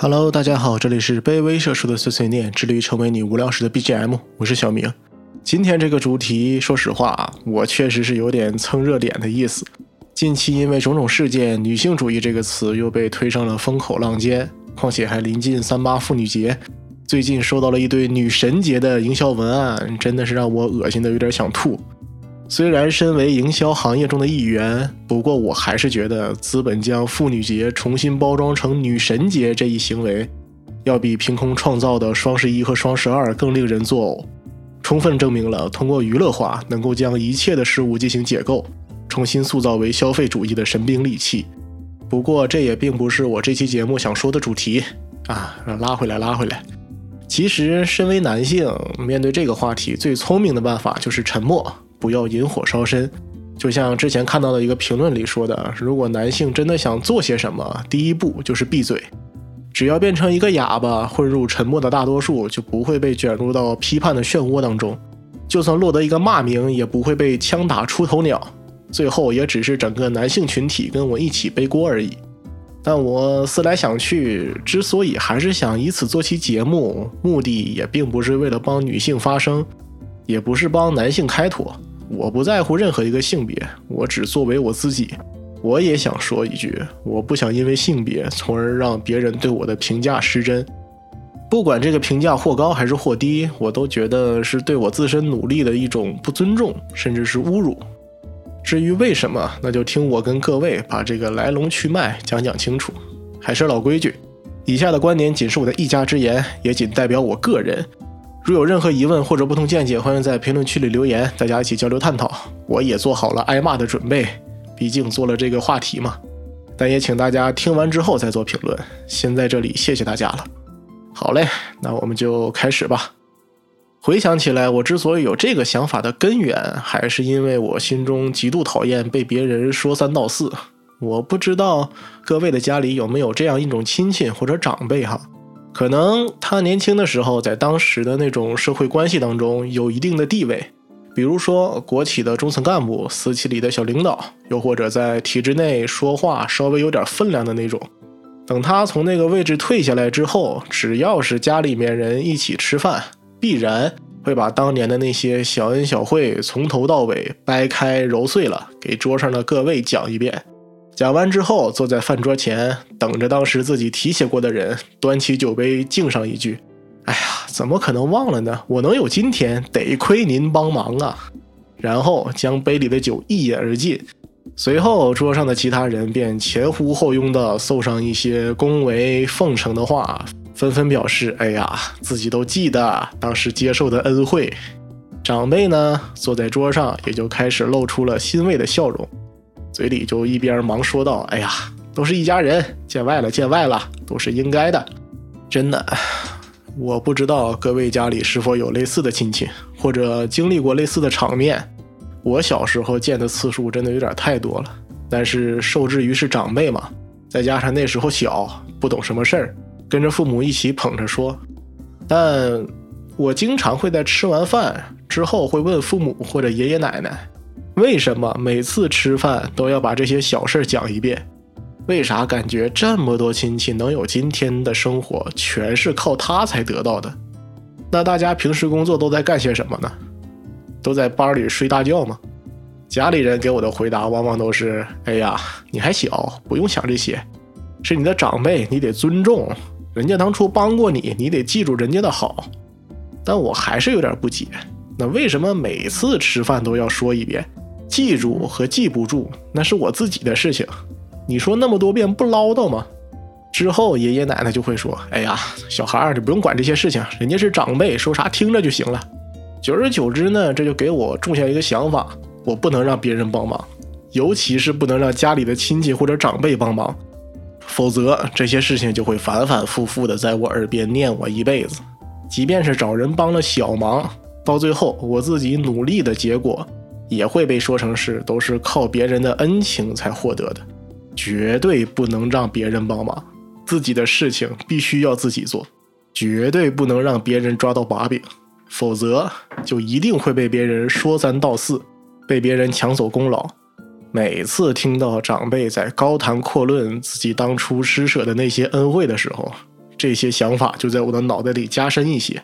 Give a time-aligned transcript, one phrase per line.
[0.00, 4.88] Hello，大家好，这里是卑微社畜的碎碎念，致力于成为你无聊时的 BGM，我是小明。
[5.42, 9.66] 今天这个主题，说实话啊，我确实是有点蹭热点的意思。
[10.14, 16.56] 近期因为种种事件，女性主义这个词又被推上了风口浪尖，况且还临近三八妇女节，
[17.04, 21.76] 最近收到了一堆女神节的营销文案，真的是让我恶心的有点想吐。
[22.50, 30.26] 虽然身为营销行业中的一员，不过我还是觉得资本将妇女节重新包装成女神节这一行为，
[30.84, 34.24] 要比凭空创造的双十一和双十二更令人作呕。
[34.82, 38.64] 充分证明了通过娱乐化能够将一切的事物进行解构，
[39.10, 41.44] 重新塑造为消费主义的神兵利器。
[42.08, 44.82] 不过这也并不是我这期节目想说的主题
[45.26, 45.54] 啊！
[45.78, 46.62] 拉回来，拉回来。
[47.28, 48.66] 其实，身为男性，
[48.98, 51.70] 面对这个话题，最聪明的办法就是沉默。
[51.98, 53.10] 不要引火烧身，
[53.56, 59.02] 就像之前看到的一个评论里说的：“如果男性真的想做些什么，第一步就是闭嘴。
[59.72, 64.98] 只要变成一个哑巴，混入沉默的大多数，就不会被卷入到批判的漩涡当中。
[65.46, 68.40] 就算落得一个骂名，也不会被枪打出头鸟。
[68.90, 72.10] 最后也只是整个男性群体跟我一起背锅而已。”
[72.80, 79.66] 但我思来想去，之所以还是想以此做期节目，目的也并不是为了帮女性发声，
[80.26, 81.74] 也不是帮男性开脱。
[82.10, 83.56] 我不在乎任何一个性别，
[83.88, 85.10] 我只作为我自己。
[85.60, 90.64] 我也想说一句，我不想因为性别，从而让别人对我的评价失真。
[91.50, 97.76] 不管这个评价或高还是或低，我都觉得是对我自身努力的一种不尊重，甚至是侮辱。
[98.62, 102.92] 至于为什么，那就听我跟各位把这个来龙去脉讲讲清楚。
[103.40, 104.14] 还是老规矩，
[104.64, 107.84] 以下的观点仅是我的一家之言，也仅代表我个人。
[108.48, 112.32] 如有任何疑问或者不同见解，欢迎在评论区里留言，大家一起交流探讨。
[112.66, 114.26] 我也做好了挨骂的准备，
[114.74, 116.16] 毕竟做了这个话题嘛。
[116.74, 118.78] 但也请大家听完之后再做评论。
[119.06, 120.46] 先在这里谢谢大家了。
[121.12, 121.46] 好嘞，
[121.82, 123.12] 那我们就开始吧。
[124.00, 130.50] 回想起来，我之所以有这个想法的根源，还是因为我心中极度讨厌被别人说三道四。
[131.00, 131.90] 我不知道
[132.24, 135.20] 各位的家里有没有这样一种亲戚或者长辈哈。
[135.78, 140.60] 可能他年轻的时候，在当时的那种社会关系当中有一定的地位，
[141.14, 144.18] 比如说国企的中层干部、私企里的小领导，
[144.50, 147.80] 又或者在体制内说话稍微有点分量的那种。
[148.44, 153.00] 等他从那个位置退下来之后，只要是家里面人一起吃饭，
[153.38, 153.94] 必然
[154.24, 160.42] 会把当年的那些小恩小惠从头到尾掰开揉碎了，给桌上的各位讲一遍。
[160.98, 166.58] 讲完之后，坐在饭桌前，等着当时自己提携过的人端起酒杯敬上一句
[167.06, 168.60] ：“哎呀，怎么可能忘了呢？
[168.66, 171.16] 我能有今天，得亏您帮忙啊！”
[171.78, 174.04] 然后将杯里的酒一饮而尽。
[174.56, 184.52] 随后，桌上的其他人便前呼后拥地送上一些恭维奉承的话，纷纷表示：“哎呀，自己都记得当时接受的恩惠。”
[185.22, 189.08] 长辈呢，坐在桌上也就开始露出了欣慰的笑容。
[189.72, 191.50] 嘴里就一边忙说道：“哎呀，
[191.94, 194.84] 都是一家人，见外了，见外了，都是应该的。
[195.48, 195.84] 真的，
[196.76, 201.62] 我不知道各位家里是否有类似的亲戚，或者经历过类似的场面。
[202.22, 204.74] 我小时候见的次数真的有点太多了。
[205.08, 206.90] 但是受制于是长辈嘛，
[207.28, 209.56] 再加上那时候小，不懂什么事儿，
[209.88, 211.38] 跟着父母一起捧着说。
[212.06, 212.66] 但
[213.16, 217.16] 我经常会在吃完饭之后会问父母或者爷爷奶奶。”
[217.78, 221.24] 为什么每次吃饭都要把这些小事讲一遍？
[221.86, 227.12] 为啥感觉这么多亲戚能有今天的生活，全是靠他才得到的？
[227.90, 229.90] 那大家平时工作都在干些什么呢？
[230.82, 232.18] 都在班里睡大觉吗？
[232.88, 235.40] 家里人给我的回答往往都是：“哎呀，
[235.70, 237.18] 你还小，不用想这些。
[237.82, 239.48] 是你的长辈，你得尊重
[239.94, 242.44] 人家当初帮过你，你得记住人家的好。”
[243.24, 244.46] 但我还是有点不解，
[244.98, 247.44] 那为什么每次吃饭都要说一遍？
[247.88, 250.66] 记住和记不住，那是我自己的事情。
[251.26, 252.86] 你说那么多遍不唠叨吗？
[253.52, 255.36] 之后爷爷奶奶就会说：“哎呀，
[255.68, 259.00] 小孩儿，你不用管这些事情，人家是长辈，说啥听着就行了。”
[259.60, 262.06] 久而久之呢，这就给我种下一个想法：
[262.44, 263.62] 我不能让别人帮忙，
[264.12, 266.94] 尤其是不能让家里的亲戚或者长辈帮忙，
[267.60, 271.80] 否则这些事情就会反反复复的在我耳边念我一辈子。
[272.30, 274.08] 即便是找人帮了小忙，
[274.44, 276.64] 到最后我自己努力的结果。
[277.08, 280.60] 也会被说成是都是靠别人的恩情才获得的，
[281.16, 283.24] 绝对不能让别人帮忙，
[283.66, 285.66] 自己的事情必须要自己做，
[286.12, 288.20] 绝对不能让别人抓到把柄，
[288.68, 289.30] 否则
[289.64, 291.80] 就一定会被别人说三道四，
[292.26, 293.48] 被别人抢走功劳。
[294.10, 299.52] 每次听到长辈在高谈阔论自己当初施舍的那些恩惠的时候，
[299.98, 302.42] 这些想法就在我的脑袋里加深一些。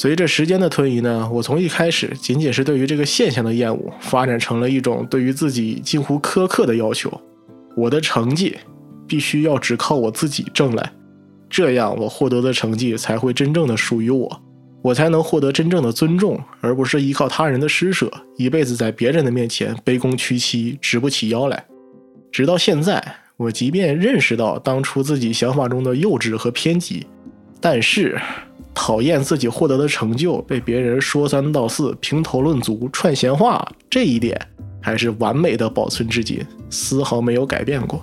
[0.00, 7.12] 随着时间的推移呢，我从一开始仅仅是对于这个现象的厌恶，发展成了一种对于自己近乎苛刻的要求。
[7.76, 8.56] 我的成绩
[9.06, 10.90] 必须要只靠我自己挣来，
[11.50, 14.42] 这样我获得的成绩才会真正的属于我，
[14.80, 21.62] 我才能获得真正的尊重，而不是依靠他人的施舍，一辈子在别人的面前卑躬屈膝，直不起腰来。
[22.32, 23.04] 直到现在，
[23.36, 27.06] 我即便认识到当初自己想法中的幼稚和偏激，
[27.60, 28.18] 但是。
[28.82, 34.40] 讨厌自己获得的成就被别人说三道四、评头论足、串闲话，这一点
[34.80, 38.02] 还是完美的保存至今，丝毫没有改变过。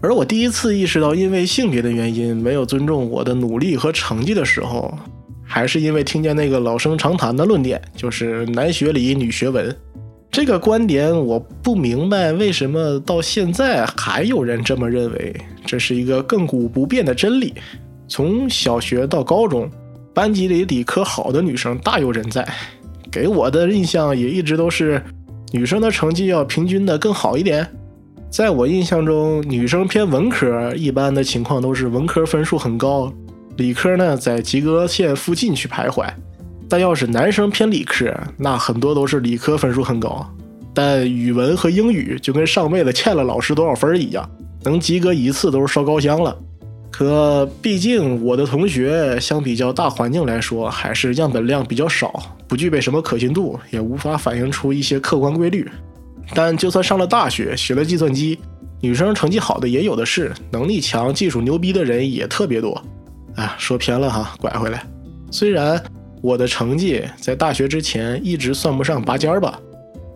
[0.00, 4.96] 而我第一次意识到因为性别的原因没有尊重我的努力和成绩的时候，
[5.44, 9.76] 还是因为听见那个老生常谈的论点，就是男学理、女学文。
[10.30, 15.36] 这个观点我不明白为什么到现在还有人这么认为，
[15.66, 17.52] 这是一个亘古不变的真理。
[18.08, 19.70] 从小学到高中。
[20.16, 22.42] 班级里理科好的女生大有人在，
[23.12, 25.02] 给我的印象也一直都是
[25.52, 27.68] 女生的成绩要平均的更好一点。
[28.30, 33.12] 在我印象中，女生偏文科一般的情况都是文科分数很高，
[33.58, 36.08] 理科呢在及格线附近去徘徊。
[36.66, 40.26] 但要是男生偏理科，那很多都是理科分数很高，
[40.72, 44.26] 但语文和英语就跟上辈子欠了老师多少分一样，
[44.64, 46.34] 能及格一次都是烧高香了。
[46.96, 55.70] 可毕竟我的同学相比较大环境来说，还是样本量比较少，不具备什么可信度，也无法反映出一些客观规律。
[56.34, 58.38] 但就算上了大学，学了计算机，
[58.80, 62.82] 女生成绩好的也有的是，能力强、技术牛逼的人也特别多。
[63.34, 64.82] 哎，说偏了哈，拐回来。
[65.30, 65.78] 虽然
[66.22, 69.60] 我的成绩在大学之前一直算不上拔尖儿吧，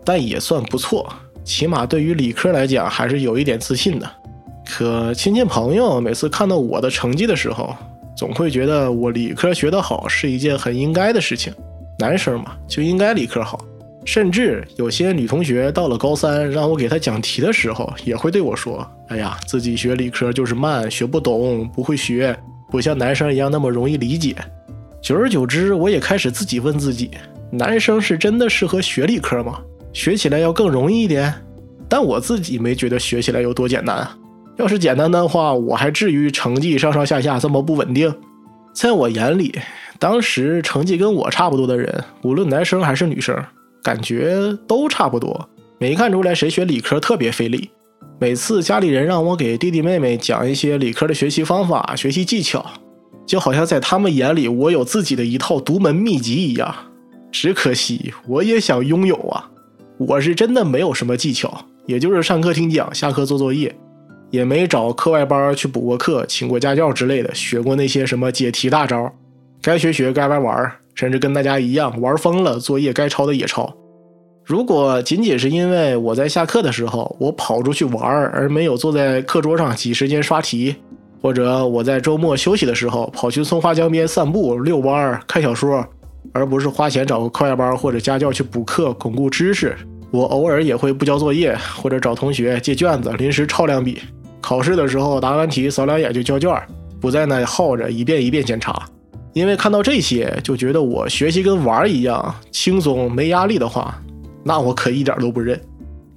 [0.03, 1.07] 但也算不错，
[1.43, 4.11] 起码对于理科来讲还是有一点自信的。
[4.73, 7.75] 可亲戚朋友每次看到我的成绩的时候，
[8.15, 11.53] 总会觉得我理科学得好是一件很应该的事情，
[11.99, 13.59] 男生嘛就应该理科好。
[14.05, 22.33] 甚至有些女同学到了高三，让我给她讲题的时候，也会对我说：“哎呀，自己学理科就是慢，学不懂，不会学，
[22.71, 24.33] 不像男生一样那么容易理解。”
[25.03, 27.11] 久而久之，我也开始自己问自己：
[27.51, 29.59] 男生是真的适合学理科吗？
[29.91, 31.33] 学起来要更容易一点？
[31.89, 34.17] 但我自己没觉得学起来有多简单啊。
[34.57, 38.13] 要是简单的话，我还至于成绩上上下下这么不稳定？
[38.73, 39.57] 在我眼里，
[39.99, 43.35] 当时成绩跟我差不多的人，无论男生还是女生，
[43.83, 45.49] 感觉都差不多，
[45.79, 47.69] 没看出来谁学理科特别费力。
[48.19, 52.63] 每次家里人让我给弟弟妹妹讲一些理科的学习方法、学习技巧，
[53.25, 56.73] 就好像在他们眼里我有自己的一套独门秘籍一样。
[57.31, 59.49] 只可惜我也想拥有啊！
[59.97, 63.75] 我是真的没有什么技巧，也就是上课听讲，下课做作业。
[64.31, 69.13] 也没找课外班去补过课，请过家教之类的，学过那些什么解题大招，
[69.61, 73.71] 该学学，该玩玩，甚至跟大家一样玩疯了，作业该抄的也抄。
[74.43, 80.75] 如果仅仅是因为我在下课的时候我跑出去玩，而没有坐在课桌上挤时间刷题，
[81.21, 85.85] 或者我在周末休息的时候跑去松花江边散步、遛弯、看小说，
[86.33, 89.75] 而不是花钱找个课外班或者家教去补课、巩固知识，
[90.09, 93.99] 我偶尔也会不交作业，或者找同学借卷子临时抄两笔。
[94.41, 96.51] 考试的时候答完题扫两眼就交卷，
[96.99, 98.85] 不在那耗着一遍一遍检查。
[99.33, 103.97] 因为看到这些就觉得我学习跟玩一样轻松没压力的话，
[104.43, 105.57] 那我可一点都不认。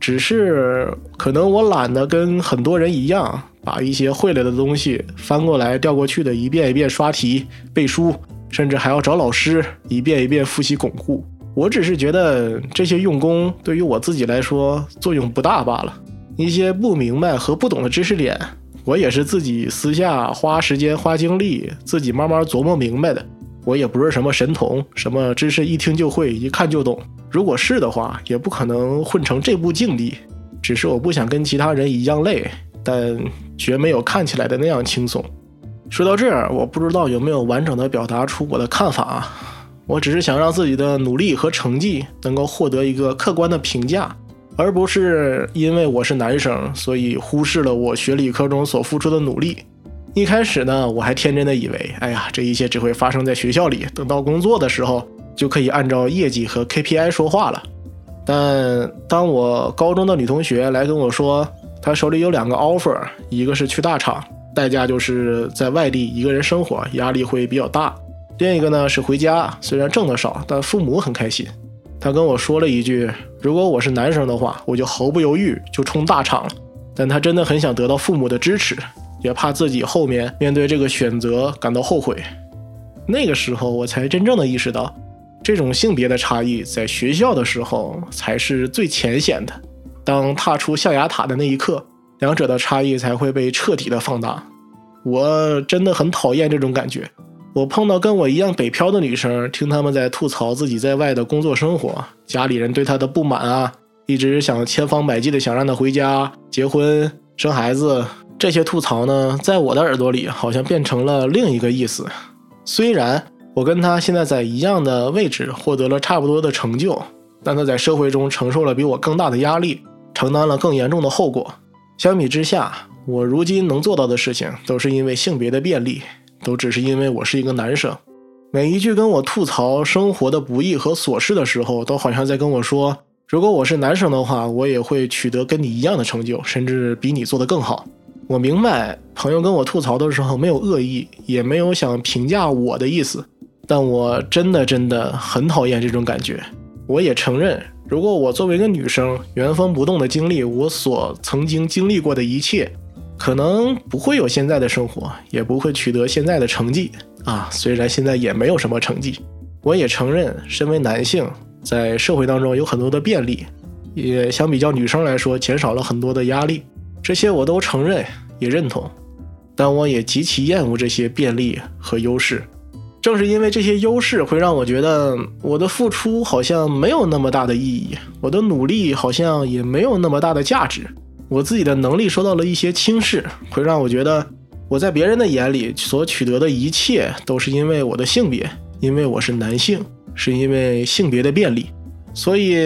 [0.00, 8.12] 只是可能我懒得跟很多人一样，把一些会了的东西翻过来调过去的，一遍一遍刷题背书，
[8.50, 11.24] 甚至还要找老师一遍一遍复习巩固。
[11.54, 15.94] 我只是觉得这些用功对于我自己来说作用不大罢了。
[16.36, 18.38] 一些不明白和不懂的知识点，
[18.84, 23.24] 我也是自己私下花时间花精力，自己慢慢琢磨明白的。
[23.64, 26.98] 我也不是什么神童，什么知识一听就会，一看就懂。
[27.30, 30.14] 如果是的话，也不可能混成这步境地。
[30.60, 32.50] 只是我不想跟其他人一样累，
[32.82, 33.18] 但
[33.56, 35.24] 绝没有看起来的那样轻松。
[35.88, 39.32] 说到这儿，我不知道有没有完整的表达出我的看法啊？
[39.86, 44.14] 我只是想让自己的努力和成绩能够获得一个客观的评价。
[44.56, 49.58] 而不是因为我是男生，所以忽视了我学理科中所付出的努力。
[50.14, 57.60] 一开始呢，我还天真的以为，哎呀，这一切只会发生在学校里，等到工作的时候就可以按照业绩和 KPI 说话了。
[58.24, 61.46] 但当我高中的女同学来跟我说，
[61.82, 62.96] 她手里有两个 offer，
[63.28, 64.22] 一个是去大厂，
[64.54, 67.92] 代价就是在外地一个人生活，压力会比较大；
[68.38, 71.44] 另一个呢是回家，虽然挣得少，但父母很开心。
[72.04, 76.50] 他跟我说了一句：“如果我是男生的话，我就毫不犹豫就冲大厂了。”
[76.94, 78.76] 但他真的很想得到父母的支持，
[79.22, 82.22] 也怕自己后面面对这个选择感到后悔。
[83.08, 84.94] 那个时候，我才真正的意识到，
[85.42, 89.54] 这种性别的差异在学校的时候才是最浅显的。
[90.04, 91.82] 当踏出象牙塔的那一刻，
[92.18, 94.44] 两者的差异才会被彻底的放大。
[95.06, 97.08] 我真的很讨厌这种感觉。
[97.54, 103.72] 我碰到跟我一样北漂的女生，听她们在吐槽自己在外的工作生活，家里人对她的不满啊，
[104.06, 108.04] 一直想千方百计的想让她回家结婚生孩子。
[108.36, 112.04] 这些吐槽呢，在我的耳朵里好像变成了另一个意思。
[112.64, 117.00] 虽然我跟她现在在一样的位置，获得了差不多的成就，
[117.44, 119.80] 但她在社会中承受了比我更大的压力，
[120.12, 121.54] 承担了更严重的后果。
[121.98, 122.72] 相比之下，
[123.06, 126.02] 我如今能做到的事情，都是因为性别的便利，
[126.44, 127.96] 都只是因为我是一个男生。
[128.52, 132.96] 每一句跟我吐槽生活的不易和琐事的时候，都好像在跟我说：
[133.26, 137.84] 如果我是男生的话，我也会取得跟你一样的成就，甚至比你做得更好。
[138.28, 143.24] 我明白，朋友跟我吐槽的时候没有恶意，也没有想评价我的意思，
[143.66, 146.40] 但我真的真的很讨厌这种感觉。
[146.86, 147.60] 我也承认。
[147.86, 152.70] 如果我作为一个女生原封不动的经历我所曾经经历过的一切，
[153.18, 156.90] 可能不会有现在的生活，也不会取得现在的成绩
[157.24, 157.48] 啊。
[157.50, 159.20] 虽然现在也没有什么成绩，
[159.62, 161.28] 我也承认，身为男性
[161.62, 163.46] 在社会当中有很多的便利，
[163.94, 166.62] 也相比较女生来说减少了很多的压力，
[167.02, 168.04] 这些我都承认
[168.38, 168.90] 也认同。
[169.56, 172.42] 但我也极其厌恶这些便利和优势。
[173.00, 177.90] 正是因为这些优势，会让我觉得我的付出好像没有那么大的意义，
[178.20, 180.88] 我的努力好像也没有那么大的价值，
[181.28, 184.24] 我自己的能力受到了一些轻视，会让我觉得
[184.68, 188.48] 我在别人的眼里所取得的一切都是因为我的性别，
[188.80, 191.66] 因为我是男性，是因为性别的便利。
[192.12, 192.62] 所以，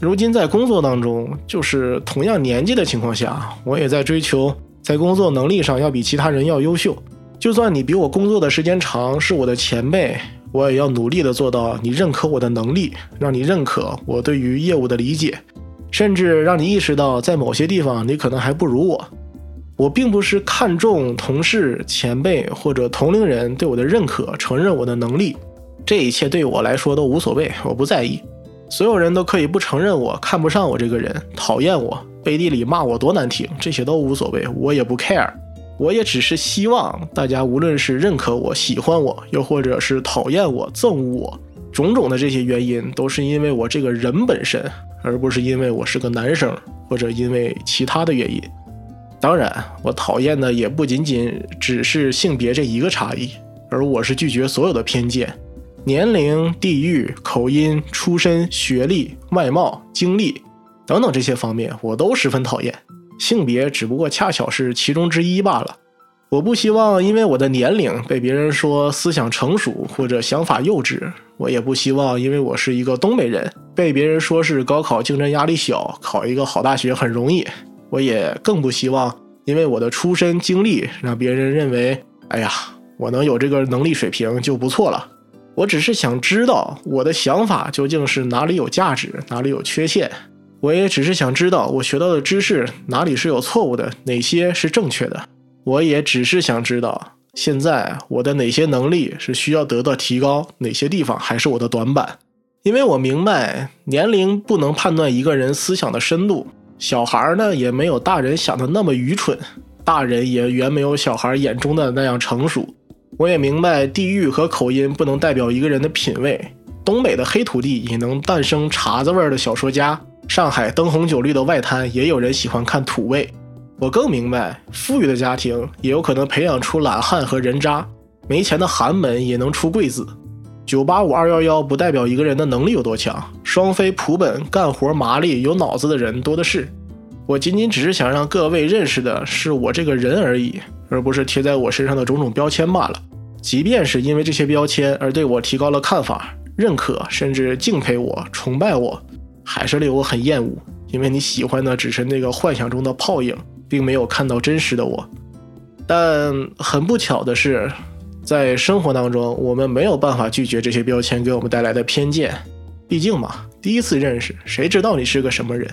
[0.00, 6.96] 如今在工作当中，就是同样年纪的情况下，我也在追求在工作能力上要比其他人要优秀。
[7.38, 10.16] 就算你比我工作的时间长，是我的前辈，
[10.50, 15.38] 我也要努力的做到你认可我的能力，让你认可我对于业务的理解，
[15.96, 19.02] 甚至让你意识到在某些地方你可能还不如我。
[19.76, 25.34] 我并不是看重同事、前辈或者同龄人对我的认可，承认我的能力，
[25.86, 28.20] 这一切对我来说都无所谓，我不在意。
[28.68, 35.32] 所有人都可以不承认我，看不上我这个人，讨厌我，背地里骂我多难听，这些都无所谓，我也不 care。
[35.78, 41.40] 我也只是希望大家，无论是认可我、喜欢我，又或者是讨厌我、憎恶我，
[41.76, 44.64] 种种的这些原因，都是因为我这个人本身，
[45.02, 46.56] 而不是因为我是个男生，
[46.88, 48.40] 或者因为其他的原因。
[49.20, 49.52] 当然，
[49.82, 53.28] 我讨厌的也不仅仅只是性别这一个差异，
[53.70, 55.30] 而我是拒绝所有的偏见，
[55.84, 60.40] 年龄、地域、口音、出身、学历、外貌、经历
[60.86, 62.74] 等等这些方面，我都十分讨厌。
[63.18, 65.76] 性别只不过恰巧是其中之一罢了。
[66.28, 71.00] 我不希望因为我的年龄被别人说思想成熟或者想法幼稚，
[71.36, 77.46] 我也不希望因为我是一个东北人被别人说是高考竞争压力小，考一个好大学很容易。
[77.90, 82.50] 我也更不希望因为我的出身经历让别人认为，哎呀，
[82.98, 85.08] 我能有这个能力水平就不错了。
[85.54, 90.10] 我只是想知道我的想法究竟是哪里有价值，哪里有缺陷。
[90.58, 95.22] 我也只是想知道，我学到的知识哪里是有错误的，哪些是正确的。
[95.66, 102.20] 我也只是想知道，现在我的哪些能力是需要得到提高，哪些地方还是我的短板。
[102.62, 106.46] 因为我明白，年龄不能判断一个人思想的深度，
[106.78, 109.36] 小孩呢也没有大人想的那么愚蠢，
[109.82, 112.72] 大人也远没有小孩眼中的那样成熟。
[113.18, 116.40] 我也明白，地域和口音不能代表一个人的品味。
[116.84, 120.00] 东北的黑土地也能诞生碴子味儿的小说家。
[120.28, 123.28] 上海灯红酒绿的外滩，也有人喜欢看土味。
[123.78, 127.86] 我更明白，富裕的家庭也有可能培养出懒汉和人渣，
[128.26, 130.06] 没钱的寒门也能出贵子。
[130.64, 136.66] 九八五二幺幺不代表一个人的能力有多强，双非普本、干活麻利、有脑子的人多的是。
[137.26, 143.02] 我仅仅只是想让各位认识的是我这个人而已，而不是贴在我身上的种种标签罢了。
[143.42, 149.00] 即便是因为这些标签而对我提高了看法、认可，甚至敬佩我、崇拜我。
[149.44, 150.50] 还是令我很厌恶，
[150.88, 153.36] 因为你喜欢的只是那个幻想中的泡影，
[153.68, 155.08] 并没有看到真实的我。
[155.86, 157.70] 但很不巧的是，
[158.24, 162.34] 在生活当中，我们没有办法拒绝这些标签给我们带来的偏见。
[162.88, 165.68] 毕竟嘛，第一次认识，谁知道你是个什么人？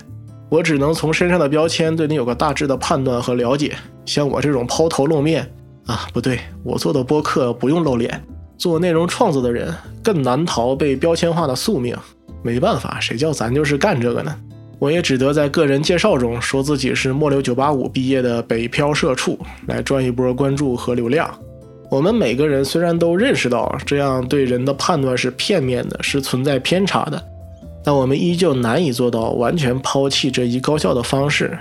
[0.48, 3.74] 我只能从身上的标签对你有个大致的判断和了解。
[4.04, 5.50] 像我这种抛头露面
[5.86, 8.22] 啊，不对，我做的播客不用露脸，
[8.56, 11.96] 做内容创作的人更难逃被标签化的宿命。
[12.42, 14.36] 没办法，谁叫咱就是干这个呢？
[14.84, 21.26] 我也只得在个人介绍中说自己是末流985毕业的北漂社畜，来赚一波关注和流量。
[21.90, 27.18] 我们每个人虽然都认识到这样对人的判断是片面的，是存在偏差的，
[27.82, 31.58] 但我们依旧难以做到完全抛弃这一高效的方式。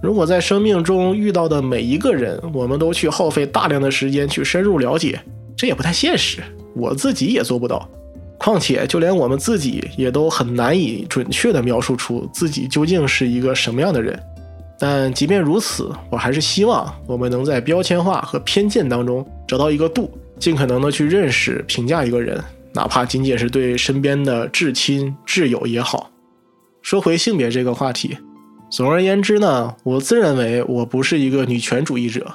[0.00, 5.20] 如果在生命中遇到的每一个人，我们都去耗费大量的时间去深入了解，
[5.56, 6.40] 这也不太现实，
[6.76, 7.88] 我自己也做不到。
[8.42, 14.18] 况且，就连我们自己也都很难以准确地描述出自己究竟是一个什么样的人。
[14.78, 22.42] 但即便如此，我还是希望我们能在标签化和偏见当中找到一个度，尽可能的去认识、评价一个人，
[22.72, 26.10] 哪怕仅仅是对身边的至亲、挚友也好。
[26.80, 28.16] 说回性别这个话题。
[28.70, 32.32] 总而言之呢，我自认为我不是一个女权主义者，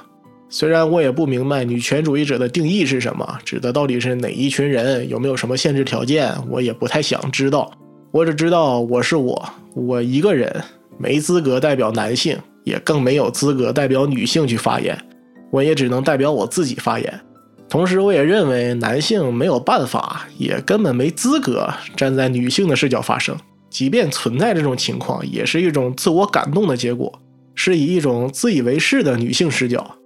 [0.48, 7.70] 虽然我也不明白女权主义者的定义是什么，指的到底是哪一群人，有没有什么限制条件，我也不太想知道。
[8.12, 10.62] 我只知道我是我，我一个人
[10.98, 14.96] 没资格代表男性，也更没有资格代表女性去发言，
[15.50, 17.20] 我也只能代表我自己发言。
[17.68, 23.36] 同时，我也认为男性没有办法，也根本没资格站在女性的视角发声。
[23.68, 27.12] 即便存在这种情况，也是一种自我感动的结果，
[27.56, 29.96] 是以一种自以为是的女性视角。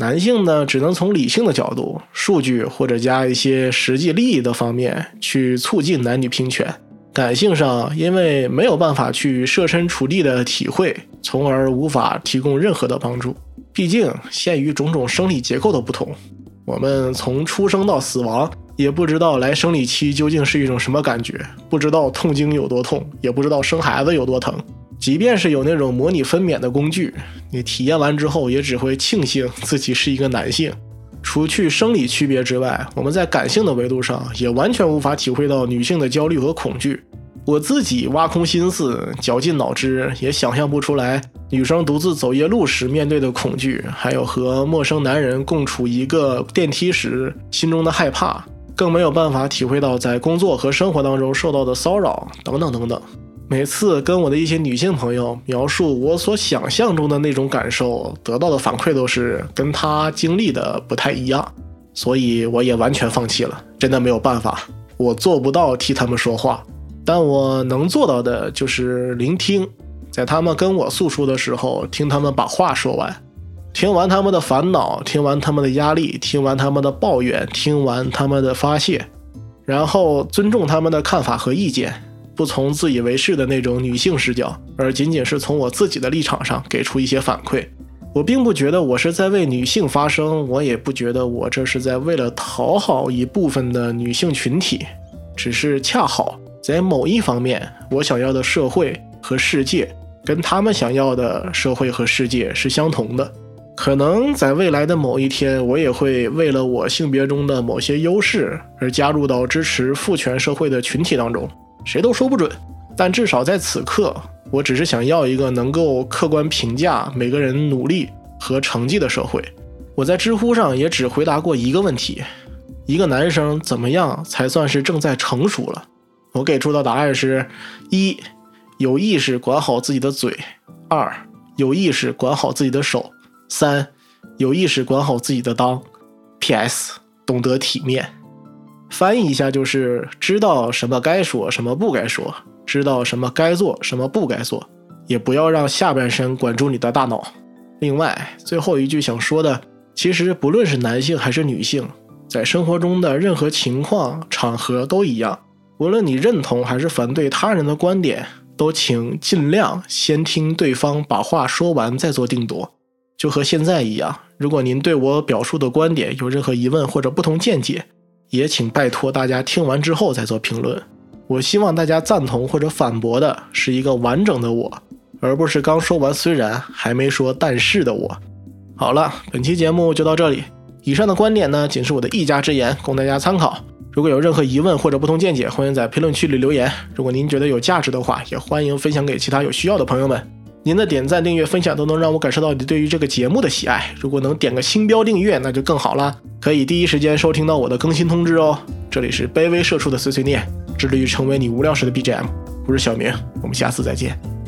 [0.00, 6.74] 男性呢，只能从理性的角度、数据或者加一些实际利益的方面去促进男女平权。
[7.12, 13.36] 感性上，因为没有办法去设身处地的体会，从而无法提供任何的帮助。
[13.74, 16.08] 毕竟，限于种种生理结构的不同，
[16.64, 18.50] 我们从出生到死亡。
[18.76, 21.38] 也不知道来生理期究竟是一种什么感觉，
[21.68, 24.58] 不知道痛经有多痛，也不知道生孩子有多疼。
[25.00, 27.14] 即便是有那种模拟分娩的工具，
[27.50, 30.70] 你体验完之后也只会庆幸自己是一个男性。
[31.22, 37.02] 除去生理区别之外，我们在感性的维度上也完全无法体会到女性的焦虑和恐惧。
[37.46, 48.44] 我自己挖空心思、绞尽脑汁，也想象不出来女生独自走夜路时面对的恐惧，还有和陌生男人共处一个电梯时心中的害怕。
[48.76, 53.02] 更没有办法体会到在工作和生活当中受到的骚扰等等等等。
[53.50, 61.44] 每次跟我的一些女性朋友描述我所想象中的那种感受，得到的反馈都是跟她经历的不太一样，
[61.92, 63.60] 所以我也完全放弃了。
[63.76, 64.62] 真的没有办法，
[64.96, 66.62] 我做不到替他们说话，
[67.04, 69.68] 但我能做到的就是聆听，
[70.12, 73.12] 在他们跟我诉说的时候，听他们把话说完。
[73.72, 79.04] 听完他们的烦恼，听完他们的压力，听完他们的抱怨，听完他们的发泄，
[79.64, 81.92] 然后尊重他们的看法和意见，
[82.40, 87.62] 不从自以为是的那种女性视角，而仅仅是从我自己的立场上给出一些反馈。
[88.14, 94.86] 我并不觉得我是在为女性发声，我也不觉得我这是在为了讨好一部分的女性群体，
[95.36, 103.30] 只是恰好在某一方面，我想要的社会和世界跟他们想要的社会和世界是相同的。
[103.76, 111.46] 可能在未来的某一天，我也会为了我性别中的某些优势而加入到支持父权社会的群体当中，
[111.84, 112.50] 谁都说不准。
[112.96, 114.14] 但至少在此刻，
[114.50, 119.42] 我只是想要一个能够客观评价每个人努力和成绩的社会。
[119.94, 122.22] 我在知乎上也只回答过一个问题：
[122.86, 125.84] 一个男生怎么样才算是正在成熟了？
[126.32, 127.48] 我给出的答案是：
[127.90, 128.16] 一，
[128.78, 130.30] 有意识管好自己的嘴；
[130.88, 131.12] 二，
[131.56, 133.10] 有意识管好自己的手。
[133.48, 133.86] 三，
[134.38, 135.80] 有意识管好自己的裆。
[136.38, 136.98] P.S.
[137.26, 138.19] 懂得体面。
[138.90, 142.24] 翻译一下就是知道什么该说，什么不该说；
[142.66, 144.68] 知道什么该做，什么不该做。
[145.06, 147.26] 也不要让下半身管住你的大脑。
[147.80, 149.60] 另外，最后一句想说的，
[149.94, 151.88] 其实不论是男性还是女性，
[152.28, 155.36] 在生活中的任何情况、场合都一样。
[155.78, 158.24] 无论你认同还是反对他人的观点，
[158.56, 162.72] 都请尽量先听对方把话说完再做定夺。
[163.16, 167.84] 就和现在一样，如果您对我表述的观点有任何疑问或者不同见解，
[168.30, 170.80] 也请拜托大家听完之后再做评论。
[171.26, 174.82] 我希望大家赞同或者反驳的是一个完整的我，
[175.20, 178.16] 而不是刚说完虽然还没说但是的我。
[178.74, 180.42] 好了，本期节目就到这里。
[180.82, 183.58] 以上的观点呢，仅是我的一家之言，供大家参考。
[183.92, 186.70] 如果有任何疑问或者不同见解，欢迎在评论区里留言。
[186.94, 190.39] 如果您觉得有价值的话，也欢迎分享给其他有需要的朋友们。
[190.62, 193.94] 您的点赞、订阅、分享都能让我感受到你对于这个节目的喜爱。
[193.98, 198.58] 如果能点个星标订阅，那就更好了，可以第一时间收听到我的更新通知哦。
[198.90, 200.46] 这里是卑微社畜的碎碎念，
[200.76, 202.26] 致力于成为你无聊时的 BGM。
[202.66, 204.39] 我是小明，我们下次再见。